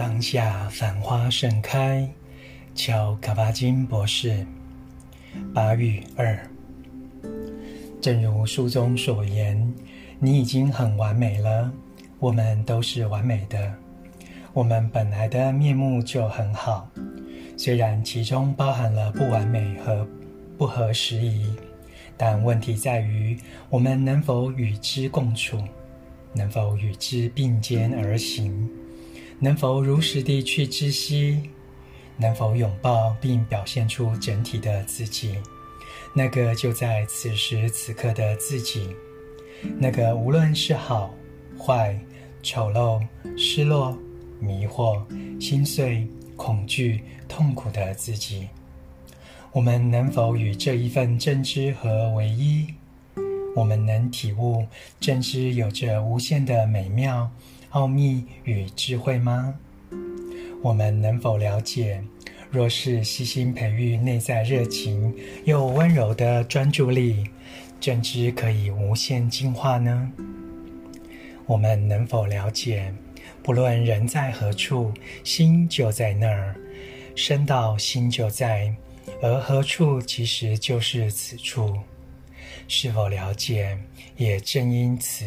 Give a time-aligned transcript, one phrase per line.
[0.00, 2.08] 当下繁花盛开，
[2.74, 4.46] 乔卡巴金博士。
[5.52, 6.40] 八与二。
[8.00, 9.74] 正如书中所言，
[10.18, 11.70] 你已经很完美了。
[12.18, 13.74] 我们都是完美的，
[14.54, 16.88] 我们本来的面目就很好，
[17.58, 20.08] 虽然其中包含了不完美和
[20.56, 21.52] 不合时宜，
[22.16, 23.36] 但问题在于
[23.68, 25.62] 我们能否与之共处，
[26.32, 28.66] 能否与之并肩而行。
[29.42, 31.40] 能否如实地去知悉？
[32.18, 35.34] 能否拥抱并表现出整体的自己？
[36.12, 38.94] 那个就在此时此刻的自己，
[39.78, 41.14] 那个无论是好
[41.58, 41.98] 坏、
[42.42, 43.00] 丑陋、
[43.38, 43.96] 失落、
[44.38, 45.02] 迷惑、
[45.40, 48.46] 心碎、恐惧、痛苦的自己，
[49.52, 52.66] 我们能否与这一份真知合为一？
[53.56, 54.66] 我们能体悟
[55.00, 57.30] 真知有着无限的美妙。
[57.70, 59.54] 奥秘与智慧吗？
[60.60, 62.02] 我们能否了解，
[62.50, 65.14] 若是悉心培育内在热情
[65.44, 67.24] 又温柔的专注力，
[67.78, 70.10] 正知可以无限进化呢？
[71.46, 72.92] 我们能否了解，
[73.40, 74.92] 不论人在何处，
[75.22, 76.56] 心就在那儿，
[77.14, 78.74] 身到心就在，
[79.22, 81.78] 而何处其实就是此处。
[82.68, 83.78] 是否了解？
[84.16, 85.24] 也正因此，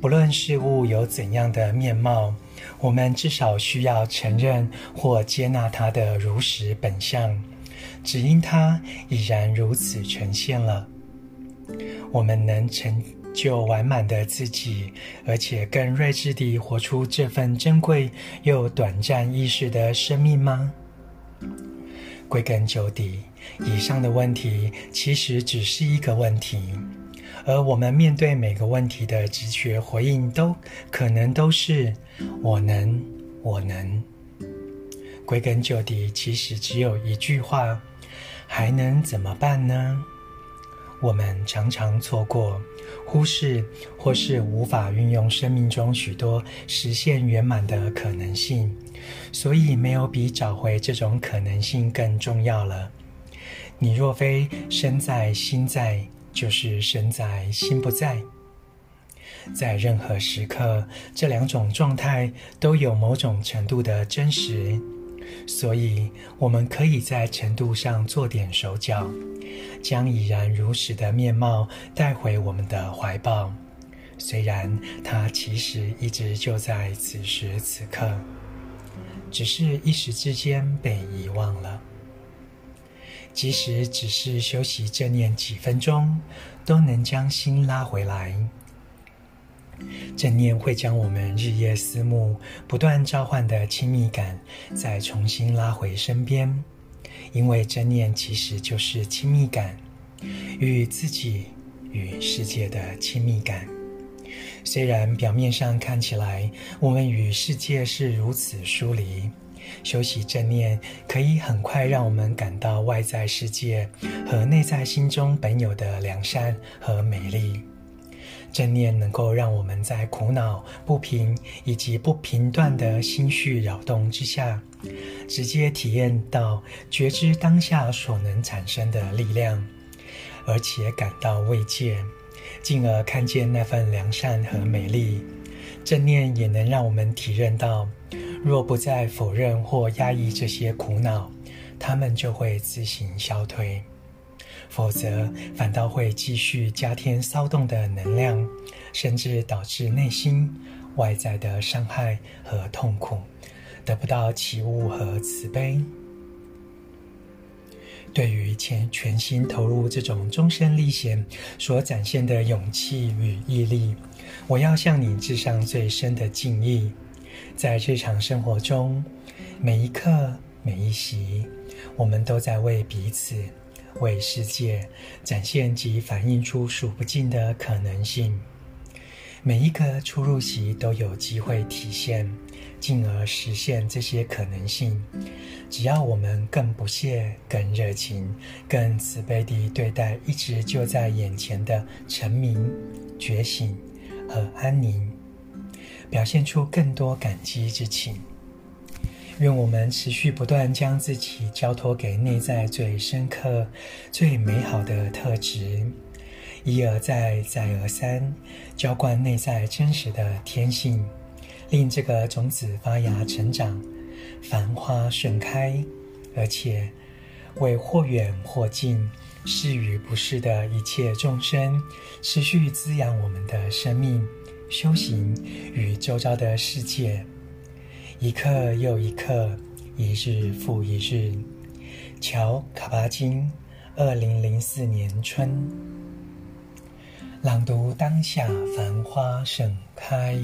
[0.00, 2.34] 不论事物有怎样的面貌，
[2.78, 7.36] 我们至少需要承认或接纳它的如实本相。
[8.04, 10.86] 只因它已然如此呈现了，
[12.12, 13.02] 我们能成
[13.34, 14.92] 就完满的自己，
[15.24, 18.10] 而且更睿智地活出这份珍贵
[18.42, 20.72] 又短暂易逝的生命吗？
[22.28, 23.20] 归根究底，
[23.64, 26.60] 以上的问题其实只是一个问题。
[27.44, 30.54] 而我们面对每个问题的直觉回应，都
[30.90, 31.92] 可能都是
[32.40, 33.02] “我能，
[33.42, 34.02] 我能”。
[35.26, 37.80] 归根究底，其实只有一句话
[38.46, 40.04] ：“还能怎么办呢？”
[41.02, 42.62] 我们常常错过、
[43.04, 43.64] 忽视，
[43.98, 48.72] 或是无法运用生命中许多实现圆满的可能性，
[49.32, 52.88] 所以没有比找回这种可能性更重要了。
[53.82, 56.02] 你若非身在心在。
[56.32, 58.16] 就是身在心不在，
[59.54, 60.82] 在任何时刻，
[61.14, 64.80] 这两种状态都有某种程度的真实，
[65.46, 69.06] 所以我们可以在程度上做点手脚，
[69.82, 73.52] 将已然如实的面貌带回我们的怀抱。
[74.16, 78.10] 虽然它其实一直就在此时此刻，
[79.30, 81.78] 只是一时之间被遗忘了。
[83.32, 86.20] 即使只是休息正念几分钟，
[86.64, 88.34] 都能将心拉回来。
[90.16, 92.36] 正念会将我们日夜思慕、
[92.68, 94.38] 不断召唤的亲密感
[94.74, 96.62] 再重新拉回身边，
[97.32, 99.76] 因为正念其实就是亲密感，
[100.60, 101.46] 与自己
[101.90, 103.66] 与世界的亲密感。
[104.62, 109.28] 虽然表面上看起来，我们与世界是如此疏离。
[109.82, 110.78] 修习正念
[111.08, 113.88] 可以很快让我们感到外在世界
[114.26, 117.60] 和内在心中本有的良善和美丽。
[118.52, 124.60] 正念能够让我们在苦恼、不平以及不平断的心绪扰动之下，
[125.26, 129.66] 直接体验到觉知当下所能产生的力量，
[130.46, 131.96] 而且感到慰藉，
[132.62, 135.24] 进而看见那份良善和美丽。
[135.84, 137.88] 正念也能让我们体认到。
[138.44, 141.30] 若不再否认或压抑这些苦恼，
[141.78, 143.80] 它们就会自行消退；
[144.68, 148.48] 否则，反倒会继续加添骚动的能量，
[148.92, 150.52] 甚至导致内心
[150.96, 153.16] 外在的伤害和痛苦，
[153.84, 155.80] 得不到起悟和慈悲。
[158.12, 161.24] 对于全全心投入这种终身历险
[161.58, 163.94] 所展现的勇气与毅力，
[164.46, 166.92] 我要向你致上最深的敬意。
[167.56, 169.02] 在日常生活中，
[169.60, 171.46] 每一刻、每一息，
[171.96, 173.34] 我们都在为彼此、
[174.00, 174.86] 为世界
[175.24, 178.38] 展现及反映出数不尽的可能性。
[179.44, 182.32] 每一个出入席都有机会体现，
[182.78, 185.02] 进而实现这些可能性。
[185.68, 188.32] 只要我们更不懈、更热情、
[188.68, 192.72] 更慈悲地对待一直就在眼前的澄明、
[193.18, 193.76] 觉醒
[194.28, 195.10] 和安宁。
[196.08, 198.20] 表现出更多感激之情。
[199.40, 203.66] 愿我们持续不断将自己交托给内在最深刻、
[204.12, 205.84] 最美好的特质，
[206.64, 208.34] 一而再、再而三
[208.76, 211.04] 浇灌内在真实的天性，
[211.70, 213.82] 令这个种子发芽成长，
[214.42, 215.84] 繁花盛开，
[216.36, 216.88] 而且
[217.56, 219.10] 为或远或近、
[219.44, 221.82] 是与不是的一切众生，
[222.22, 224.24] 持续滋养我们的生命、
[224.70, 225.34] 修行
[225.74, 227.26] 与周遭的世界。
[228.20, 229.50] 一刻又一刻，
[229.96, 231.32] 一日复一日。
[232.20, 233.50] 乔卡巴金，
[233.96, 236.01] 二零零四年春。
[237.42, 238.46] 朗读当下，
[238.76, 240.38] 繁花盛开。